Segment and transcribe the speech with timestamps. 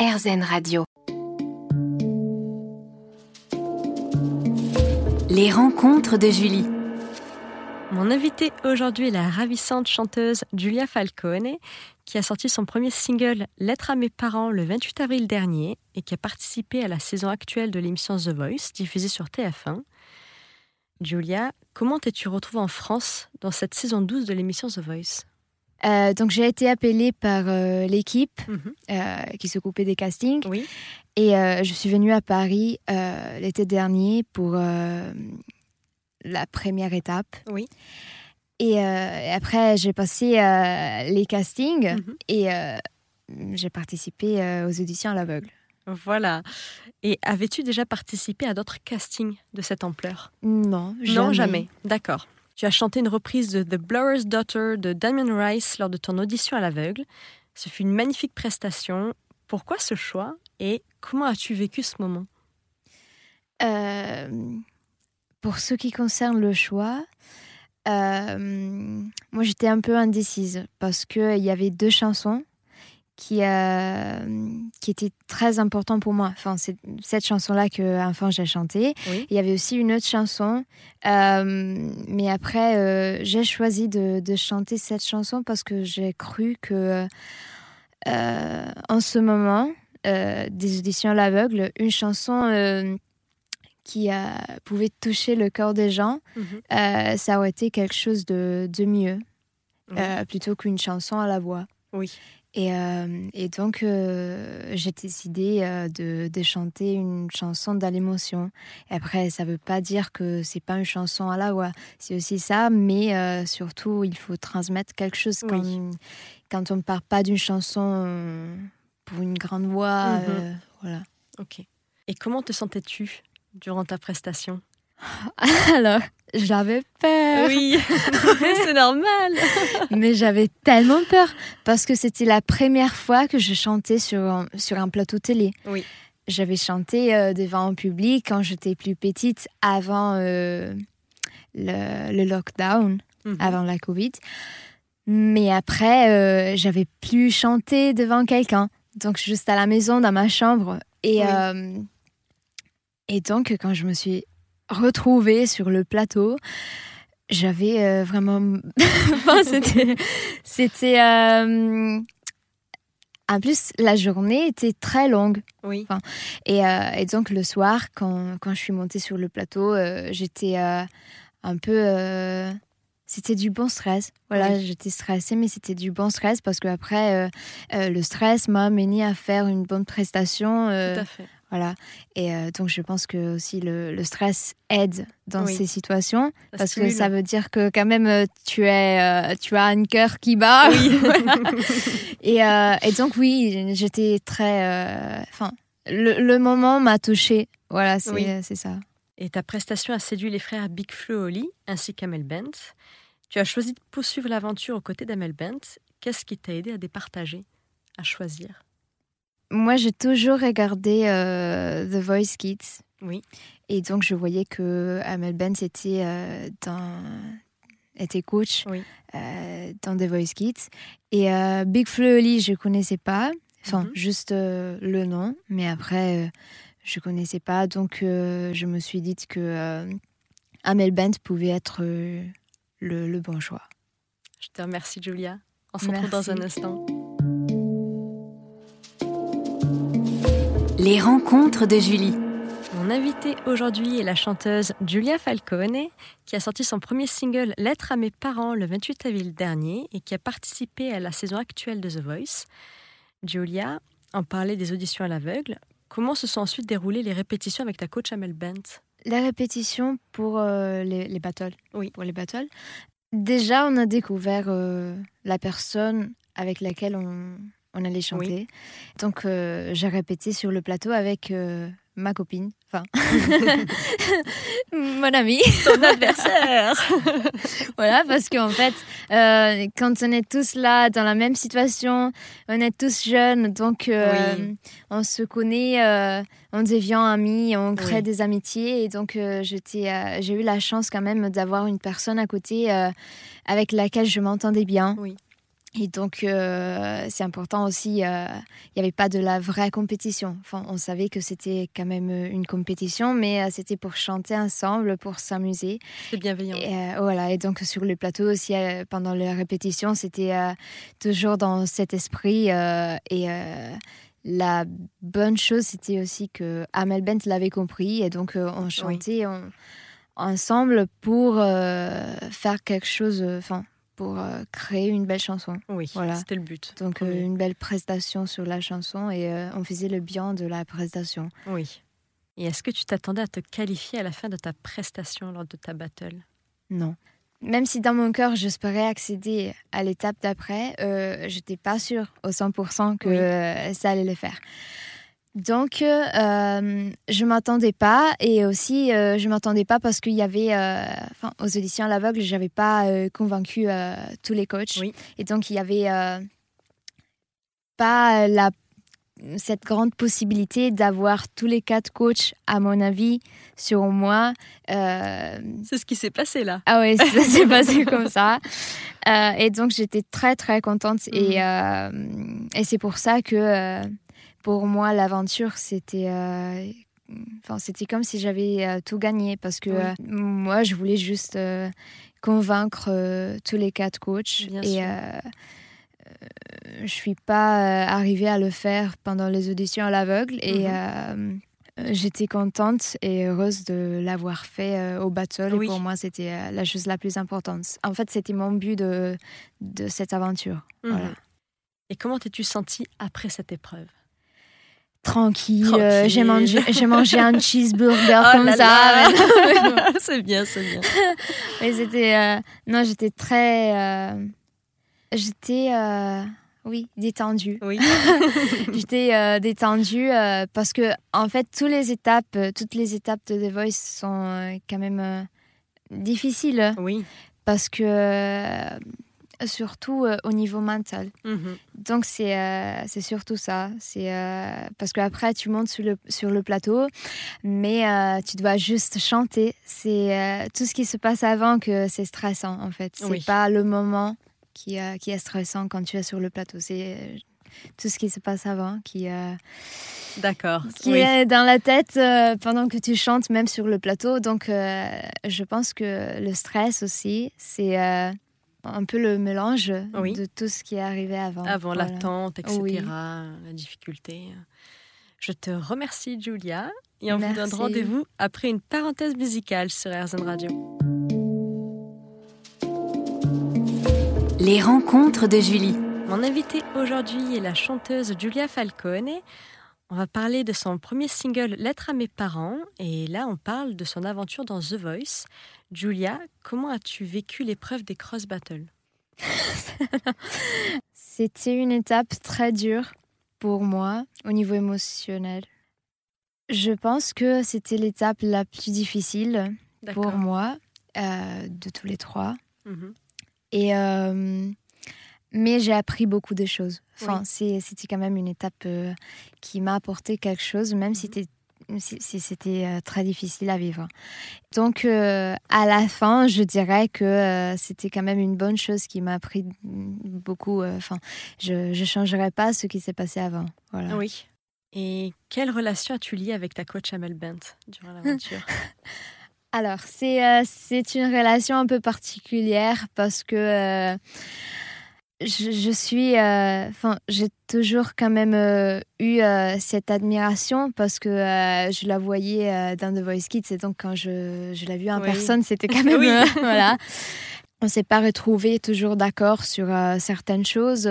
[0.00, 0.84] RZN Radio.
[5.28, 6.64] Les rencontres de Julie.
[7.92, 11.58] Mon invitée aujourd'hui est la ravissante chanteuse Julia Falcone,
[12.06, 16.00] qui a sorti son premier single Lettre à mes parents le 28 avril dernier et
[16.00, 19.82] qui a participé à la saison actuelle de l'émission The Voice, diffusée sur TF1.
[21.02, 25.26] Julia, comment t'es-tu retrouvée en France dans cette saison 12 de l'émission The Voice?
[25.84, 28.72] Euh, donc j'ai été appelée par euh, l'équipe Mhm.
[28.90, 30.66] euh, qui s'occupait des castings Oui.
[31.16, 31.30] et
[31.64, 32.78] je suis venue à Paris
[33.40, 37.34] l'été dernier pour la première étape.
[37.50, 37.66] Oui.
[38.58, 40.32] Et, et après j'ai passé
[41.10, 42.14] les castings Mhm.
[42.28, 42.48] et
[43.54, 45.48] j'ai participé aux auditions à l'aveugle.
[45.86, 46.42] Voilà.
[47.02, 50.30] Et avais-tu déjà participé à d'autres castings de cette ampleur?
[50.42, 51.18] Non, jamais.
[51.26, 51.68] Non, jamais.
[51.84, 52.28] D'accord.
[52.60, 56.18] Tu as chanté une reprise de The Blower's Daughter de Damien Rice lors de ton
[56.18, 57.06] audition à l'aveugle.
[57.54, 59.14] Ce fut une magnifique prestation.
[59.46, 62.26] Pourquoi ce choix et comment as-tu vécu ce moment?
[63.62, 64.58] Euh,
[65.40, 67.02] pour ce qui concerne le choix,
[67.88, 69.02] euh,
[69.32, 72.44] moi j'étais un peu indécise parce qu'il y avait deux chansons
[73.20, 74.48] qui, euh,
[74.80, 76.32] qui étaient très importantes pour moi.
[76.32, 78.94] Enfin, c'est cette chanson-là que enfin j'ai chantée.
[79.10, 79.26] Oui.
[79.28, 80.64] Il y avait aussi une autre chanson,
[81.06, 86.56] euh, mais après euh, j'ai choisi de, de chanter cette chanson parce que j'ai cru
[86.62, 87.06] que
[88.06, 89.70] en ce moment
[90.04, 92.98] des auditions à l'aveugle, une chanson
[93.84, 94.08] qui
[94.64, 96.20] pouvait toucher le cœur des gens,
[96.72, 99.18] euh, ça aurait été quelque chose de, de mieux
[100.26, 101.66] plutôt qu'une chanson à la voix.
[101.92, 102.10] Oui.
[102.54, 108.50] Et, euh, et donc, euh, j'ai décidé euh, de, de chanter une chanson dans l'émotion.
[108.90, 111.70] Après, ça ne veut pas dire que c'est pas une chanson à la voix.
[111.98, 115.80] C'est aussi ça, mais surtout, il faut transmettre quelque chose quand, Oui.
[116.50, 118.58] quand on ne part pas d'une chanson
[119.04, 120.20] pour une grande voix.
[120.28, 121.02] Euh, voilà.
[121.38, 121.60] Ok.
[122.08, 123.22] Et comment te sentais-tu
[123.54, 124.60] durant ta prestation?
[125.74, 126.00] Alors,
[126.34, 127.48] j'avais peur.
[127.48, 127.78] Oui,
[128.64, 129.32] c'est normal.
[129.90, 131.28] Mais j'avais tellement peur
[131.64, 135.52] parce que c'était la première fois que je chantais sur un, sur un plateau télé.
[135.66, 135.84] Oui.
[136.28, 140.72] J'avais chanté euh, devant un public quand j'étais plus petite, avant euh,
[141.54, 143.36] le, le lockdown, Mhm.
[143.40, 144.12] avant la Covid.
[145.06, 148.68] Mais après, euh, j'avais plus chanté devant quelqu'un.
[148.96, 150.78] Donc, juste à la maison, dans ma chambre.
[151.02, 151.84] Et, Oui.
[153.08, 154.24] et donc, quand je me suis
[154.70, 156.36] retrouvée sur le plateau,
[157.28, 158.58] j'avais euh, vraiment.
[159.12, 159.94] enfin, c'était.
[160.44, 161.00] C'était.
[161.00, 162.00] euh,
[163.28, 165.42] En plus, la journée était très longue.
[165.62, 165.86] Oui.
[166.46, 169.74] Et, euh, et donc, le soir, quand, quand je suis montée sur le plateau,
[170.10, 172.50] j'étais un peu.
[173.06, 174.12] C'était du bon stress.
[174.28, 174.64] Voilà, Oui.
[174.66, 177.28] j'étais stressée, mais c'était du bon stress parce qu'après,
[177.72, 180.68] le stress m'a amené à faire une bonne prestation.
[180.68, 181.26] euh, Tout à fait.
[181.50, 181.74] Voilà.
[182.14, 185.54] Et euh, donc, je pense que aussi le, le stress aide dans Oui.
[185.56, 189.34] ces situations Ça parce que ça veut dire que quand même euh, tu es, euh,
[189.40, 190.70] tu as un cœur qui bat.
[192.22, 195.52] et, euh, et donc oui, j'étais très, enfin,
[195.86, 197.48] le, le moment m'a touchée.
[197.70, 198.26] Voilà, c'est Oui.
[198.56, 198.78] ça.
[199.18, 202.50] Et ta prestation a séduit les frères Big Flo Oli ainsi qu'Amel Bent.
[203.28, 205.60] Tu as choisi de poursuivre l'aventure aux côtés d'Amel Bent.
[206.00, 207.44] Qu'est-ce qui t'a aidé à départager,
[207.98, 208.62] à choisir?
[209.50, 212.82] Moi, j'ai toujours regardé euh, The Voice Kids.
[213.02, 213.22] Oui.
[213.68, 217.02] Et donc, je voyais que Amel Bent était euh, dans
[217.96, 218.82] était coach Oui.
[219.14, 220.68] euh, dans The Voice Kids.
[221.12, 223.30] Et euh, Big Flo Oli, je connaissais pas.
[223.66, 223.90] Enfin, Mhm.
[223.94, 225.34] juste le nom.
[225.48, 226.30] Mais après,
[226.82, 227.66] je connaissais pas.
[227.66, 229.86] Donc, je me suis dit que
[230.64, 232.26] Amel Bent pouvait être le,
[232.80, 233.62] le bon choix.
[234.38, 235.38] Je te remercie, Julia.
[235.74, 236.86] On se retrouve dans un instant.
[240.82, 242.14] Les rencontres de Julie.
[242.76, 245.88] Mon invitée aujourd'hui est la chanteuse Julia Falcone,
[246.24, 250.00] qui a sorti son premier single Lettre à mes parents le 28 avril dernier et
[250.00, 252.46] qui a participé à la saison actuelle de The Voice.
[253.22, 253.80] Julia,
[254.14, 255.58] en parlait des auditions à l'aveugle.
[255.88, 258.80] Comment se sont ensuite déroulées les répétitions avec ta coach Amel Bent?
[259.04, 261.56] La répétition pour euh, les, les battles.
[261.74, 261.90] Oui.
[261.90, 262.48] Pour les battles.
[263.12, 267.36] Déjà, on a découvert euh, la personne avec laquelle on,
[267.74, 268.46] on allait chanter.
[268.98, 272.82] Donc, euh, j'ai répété sur le plateau avec euh, ma copine, enfin,
[274.72, 275.40] mon amie.
[275.64, 276.72] Ton adversaire
[277.76, 278.74] voilà, parce qu'en fait,
[279.10, 282.12] euh, quand on est tous là dans la même situation,
[282.48, 284.56] on est tous jeunes, donc Oui.
[284.90, 288.02] on se connaît, on devient amis, on crée Oui.
[288.02, 288.84] des amitiés.
[288.84, 289.12] Et donc,
[289.42, 292.70] j'ai eu la chance quand même d'avoir une personne à côté
[293.46, 294.96] avec laquelle je m'entendais bien.
[294.98, 295.16] Oui.
[295.78, 300.36] Et donc, euh, c'est important aussi, euh, il n'y avait pas de la vraie compétition.
[300.40, 304.98] Enfin, on savait que c'était quand même une compétition, mais euh, c'était pour chanter ensemble,
[304.98, 305.78] pour s'amuser.
[306.10, 306.56] C'est bienveillant.
[306.56, 308.52] Et, voilà, et donc sur le plateau aussi,
[308.88, 310.34] pendant les répétitions, c'était
[310.98, 312.48] toujours dans cet esprit.
[312.48, 313.28] et
[314.24, 314.64] la
[315.00, 319.24] bonne chose, c'était aussi que Amel Bent l'avait compris, et donc on chantait
[320.16, 323.22] ensemble pour faire quelque chose.
[323.22, 323.64] Enfin,
[324.00, 325.58] pour euh, créer une belle chanson.
[325.68, 326.14] Oui, voilà.
[326.14, 326.72] c'était le but.
[326.78, 330.46] Donc euh, une belle prestation sur la chanson et euh, on faisait le bien de
[330.46, 331.28] la prestation.
[331.46, 331.82] Oui.
[332.38, 335.44] Et est-ce que tu t'attendais à te qualifier à la fin de ta prestation lors
[335.44, 336.16] de ta battle?
[336.70, 336.96] Non.
[337.42, 342.30] Même si dans mon cœur, j'espérais accéder à l'étape d'après, je n'étais pas sûre au
[342.30, 344.40] 100% que ça allait le faire.
[345.36, 350.52] Donc, euh, je m'attendais pas et aussi euh, je m'attendais pas parce qu'il y avait,
[350.52, 350.82] euh,
[351.12, 353.66] enfin, aux auditions à l'aveugle, j'avais pas euh, convaincu
[354.24, 354.80] tous les coachs
[355.18, 355.86] et donc il y avait
[357.76, 358.50] pas la
[359.36, 363.20] cette grande possibilité d'avoir tous les quatre coachs, à mon avis,
[363.54, 364.32] sur moi.
[364.66, 366.62] C'est ce qui s'est passé là.
[366.64, 368.38] Ah oui, ça s'est passé comme ça.
[369.06, 372.48] et donc j'étais très très contente et, mhm.
[372.56, 373.82] et c'est pour ça que
[374.42, 376.08] pour moi, l'aventure, c'était.
[376.08, 376.72] Euh,
[377.42, 381.38] enfin, c'était comme si j'avais euh, tout gagné parce que euh, moi, je voulais juste
[382.22, 382.90] convaincre
[383.44, 384.48] tous les quatre coachs.
[384.62, 384.82] et
[386.82, 390.38] je suis pas arrivée à le faire pendant les auditions à l'aveugle.
[390.42, 390.68] Et.
[390.68, 391.40] Mhm.
[391.92, 395.54] J'étais contente et heureuse de l'avoir fait au battle.
[395.54, 397.78] Et pour moi, c'était la chose la plus importante.
[397.82, 399.16] En fait, c'était mon but de,
[399.62, 400.66] de cette aventure.
[400.84, 400.90] Mhm.
[400.90, 401.14] Voilà.
[401.88, 403.86] Et comment t'es-tu sentie après cette épreuve?
[405.02, 405.74] Tranquille.
[405.74, 409.08] Euh, j'ai mangé, j'ai mangé un cheeseburger oh comme ça.
[409.98, 410.80] c'est bien, c'est bien.
[411.60, 414.26] Mais c'était, euh, non, j'étais très, euh,
[415.12, 415.72] j'étais,
[416.64, 417.58] oui, détendue.
[417.62, 417.78] Oui.
[418.72, 420.10] j'étais détendue
[420.52, 424.78] parce que en fait, toutes les étapes, toutes les étapes de The Voice sont quand
[424.78, 425.26] même
[425.90, 426.74] difficiles.
[426.78, 427.04] Oui.
[427.46, 428.78] Parce que
[429.46, 431.10] surtout euh, au niveau mental.
[431.24, 431.56] Mhm.
[431.74, 433.70] Donc c'est euh, c'est surtout ça.
[433.78, 436.86] C'est euh, parce qu'après tu montes sur le sur le plateau,
[437.42, 439.54] mais tu dois juste chanter.
[439.64, 442.94] C'est tout ce qui se passe avant que c'est stressant en fait.
[442.96, 444.16] C'est pas le moment
[444.54, 446.58] qui qui est stressant quand tu es sur le plateau.
[446.60, 446.96] C'est
[447.76, 449.08] tout ce qui se passe avant qui
[450.18, 450.64] D'accord.
[450.74, 451.98] Qui est dans la tête
[452.40, 454.18] pendant que tu chantes, même sur le plateau.
[454.18, 457.76] Donc, je pense que le stress aussi, c'est
[458.64, 461.44] un peu le mélange de tout ce qui est arrivé avant.
[461.44, 464.28] Avant l'attente, etc., la difficulté.
[465.18, 466.70] Je te remercie, Julia,
[467.02, 470.78] et on vous donne rendez-vous après une parenthèse musicale sur RZN Radio.
[474.38, 475.76] Les rencontres de Julie.
[476.08, 479.10] Mon invitée aujourd'hui est la chanteuse Julia Falcone.
[479.92, 483.74] On va parler de son premier single Lettre à mes parents et là on parle
[483.74, 485.24] de son aventure dans The Voice.
[485.72, 488.66] Julia, comment as-tu vécu l'épreuve des cross battles?
[490.92, 492.92] C'était une étape très dure
[493.40, 495.44] pour moi au niveau émotionnel.
[496.48, 499.56] Je pense que c'était l'étape la plus difficile
[499.92, 500.56] pour moi
[500.96, 502.36] euh, de tous les trois.
[502.64, 502.94] Mhm.
[503.50, 504.50] Et euh,
[505.32, 506.80] mais j'ai appris beaucoup de choses.
[507.00, 508.92] Enfin, c'était quand même une étape euh,
[509.40, 511.10] qui m'a apporté quelque chose, même si
[511.78, 513.86] si, c'était euh, très difficile à vivre.
[514.56, 519.00] Donc, euh, à la fin, je dirais que c'était quand même une bonne chose qui
[519.00, 520.64] m'a appris beaucoup.
[520.64, 520.98] Enfin,
[521.38, 523.46] je ne changerais pas ce qui s'est passé avant.
[523.70, 523.96] Voilà.
[523.96, 524.26] Oui.
[524.72, 528.40] Et quelle relation as-tu liée avec ta coach Amel Bent durant l'aventure?
[529.52, 533.96] Alors, c'est c'est une relation un peu particulière parce que
[535.22, 541.10] je, suis, euh, enfin, j'ai toujours quand même euh, eu euh, cette admiration parce que
[541.10, 545.00] je la voyais dans The Voice Kids et donc quand je, je l'ai vue en
[545.00, 546.76] personne, c'était quand même, voilà.
[547.60, 549.66] On s'est pas retrouvé toujours d'accord sur
[549.98, 550.90] certaines choses,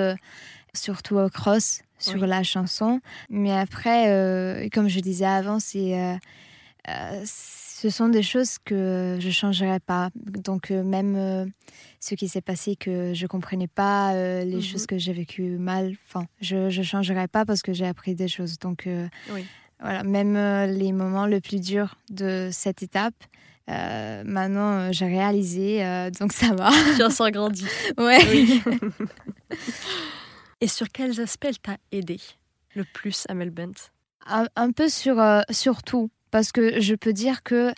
[0.75, 2.99] surtout au cross, sur la chanson.
[3.31, 6.19] Mais après, comme je disais avant, c'est
[7.81, 10.09] ce sont des choses que je changerais pas.
[10.15, 11.45] Donc même euh,
[12.01, 14.61] ce qui s'est passé que je comprenais pas, euh, les mhm.
[14.61, 18.27] choses que j'ai vécues mal, enfin, je ne changerais pas parce que j'ai appris des
[18.27, 18.59] choses.
[18.59, 19.07] Donc euh,
[19.79, 20.33] voilà, même
[20.73, 23.15] les moments les plus durs de cette étape.
[23.67, 26.71] maintenant, j'ai réalisé, donc ça va.
[26.97, 27.65] Tu en sens grandi.
[27.97, 28.19] ouais.
[28.29, 28.61] Oui.
[30.59, 32.19] Et sur quels aspects elle t'a aidé
[32.75, 33.71] le plus à Melbent
[34.27, 37.73] un, un, peu sur, sur tout parce que je peux dire que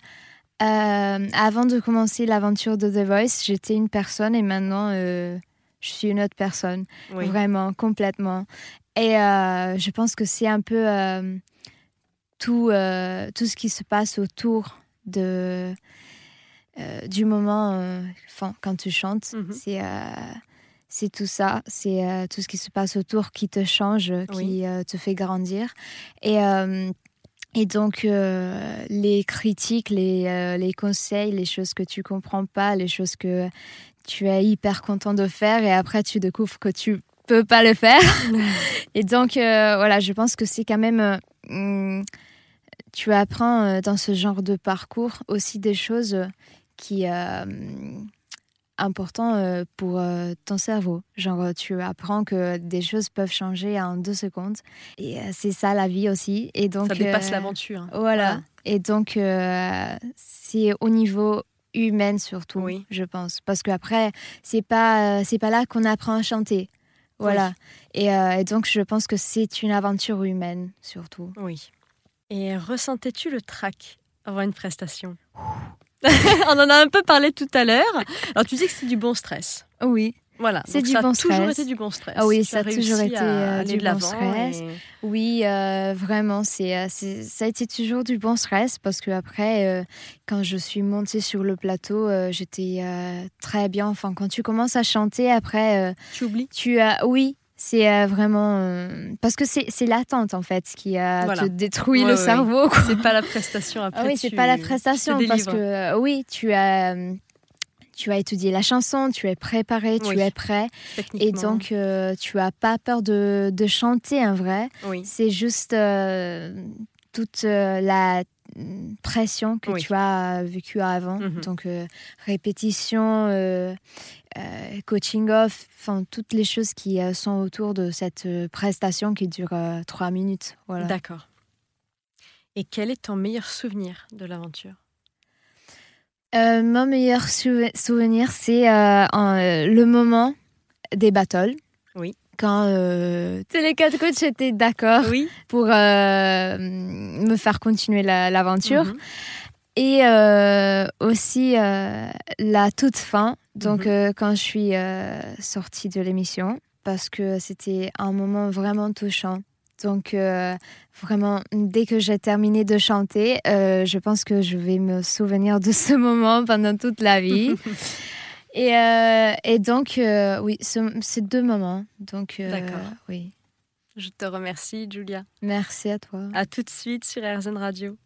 [0.62, 5.36] euh, avant de commencer l'aventure de The Voice, j'étais une personne et maintenant euh,
[5.80, 8.46] je suis une autre personne, vraiment, complètement.
[8.94, 10.84] Et euh, je pense que c'est un peu
[12.38, 12.70] tout,
[13.34, 15.74] tout ce qui se passe autour de,
[17.08, 18.04] du moment
[18.60, 19.34] quand tu chantes.
[19.50, 19.80] C'est
[20.88, 24.96] c'est tout ça, c'est tout ce qui se passe autour qui te change, qui te
[24.96, 25.74] fait grandir.
[26.22, 26.38] Et,
[27.54, 33.16] et donc, les critiques, les, les conseils, les choses que tu comprends pas, les choses
[33.16, 33.48] que
[34.06, 37.74] tu es hyper content de faire et après tu découvres que tu peux pas le
[37.74, 38.00] faire.
[38.94, 41.18] et donc euh, voilà, je pense que c'est quand même euh,
[41.48, 42.02] hmm,
[42.92, 46.16] tu apprends euh, dans ce genre de parcours aussi des choses
[46.76, 47.04] qui
[48.78, 50.00] sont importantes pour
[50.44, 51.02] ton cerveau.
[51.16, 54.56] Genre tu apprends que des choses peuvent changer en deux secondes
[54.98, 56.50] et c'est ça la vie aussi.
[56.54, 57.86] Et donc ça dépasse l'aventure.
[57.92, 58.40] Voilà.
[58.64, 59.18] Et donc
[60.16, 61.42] c'est au niveau
[61.74, 62.86] humaine surtout, oui.
[62.90, 63.40] je pense.
[63.40, 64.12] Parce qu'après,
[64.42, 66.68] c'est pas, euh, c'est pas là qu'on apprend à chanter.
[67.18, 67.54] Voilà.
[67.96, 71.32] Euh, et, donc, je pense que c'est une aventure humaine surtout.
[71.36, 71.70] Oui.
[72.30, 75.16] Et ressentais-tu le trac avant une prestation?
[76.48, 77.84] On en a un peu parlé tout à l'heure.
[78.34, 79.66] Alors, tu dis que c'est du bon stress.
[79.82, 80.14] Oui.
[80.38, 82.16] Voilà, c'est du ça bon a toujours été du bon stress.
[82.18, 84.60] Ah oui, ça a toujours été euh, du bon stress.
[85.04, 89.86] Oui, euh, vraiment, euh, c'est, ça a été toujours du bon stress parce que après,
[90.26, 92.82] quand je suis montée sur le plateau, j'étais
[93.40, 93.86] très bien.
[93.86, 96.48] Enfin, quand tu commences à chanter, après, tu oublies?
[96.48, 98.88] Tu as, oui, c'est vraiment
[99.20, 102.68] parce que c'est l'attente en fait qui a te détruit le cerveau.
[102.86, 104.00] C'est pas la prestation après.
[104.02, 106.94] Ah oui, c'est pas la prestation parce que oui, tu as
[107.96, 110.66] tu as étudié la chanson, tu es préparé, tu es prêt.
[111.14, 114.68] Et donc, euh, tu as pas peur de, de chanter un vrai.
[115.04, 116.52] C'est juste euh,
[117.12, 118.24] toute euh, la
[119.02, 121.18] pression que tu as vécue avant.
[121.18, 121.40] Mhm.
[121.40, 121.66] Donc,
[122.24, 123.28] répétition,
[124.86, 129.54] coaching off, enfin, toutes les choses qui sont autour de cette prestation qui dure
[129.86, 130.56] trois minutes.
[130.68, 130.86] Voilà.
[130.86, 131.28] D'accord.
[132.54, 134.74] Et quel est ton meilleur souvenir de l'aventure?
[136.34, 140.34] Euh, mon meilleur souvenir, c'est euh, euh, le moment
[140.94, 141.54] des battles.
[141.94, 142.14] Oui.
[142.38, 142.64] Quand
[143.48, 145.28] tous les quatre coachs étaient d'accord oui.
[145.48, 148.84] pour me faire continuer l'aventure.
[148.84, 148.96] Mhm.
[149.76, 150.02] Et
[151.00, 154.12] aussi la toute fin, donc mhm.
[154.14, 154.72] quand je suis
[155.40, 159.38] sortie de l'émission, parce que c'était un moment vraiment touchant.
[159.82, 160.54] Donc, euh,
[161.00, 165.60] vraiment, dès que j'ai terminé de chanter, euh, je pense que je vais me souvenir
[165.60, 167.54] de ce moment pendant toute la vie.
[168.52, 170.00] et, euh, et, donc,
[170.42, 171.84] oui, c'est deux moments.
[172.00, 172.40] Donc,
[173.08, 173.32] oui.
[173.96, 175.24] Je te remercie, Julia.
[175.42, 176.28] Merci à toi.
[176.32, 177.96] À tout de suite sur RZN Radio.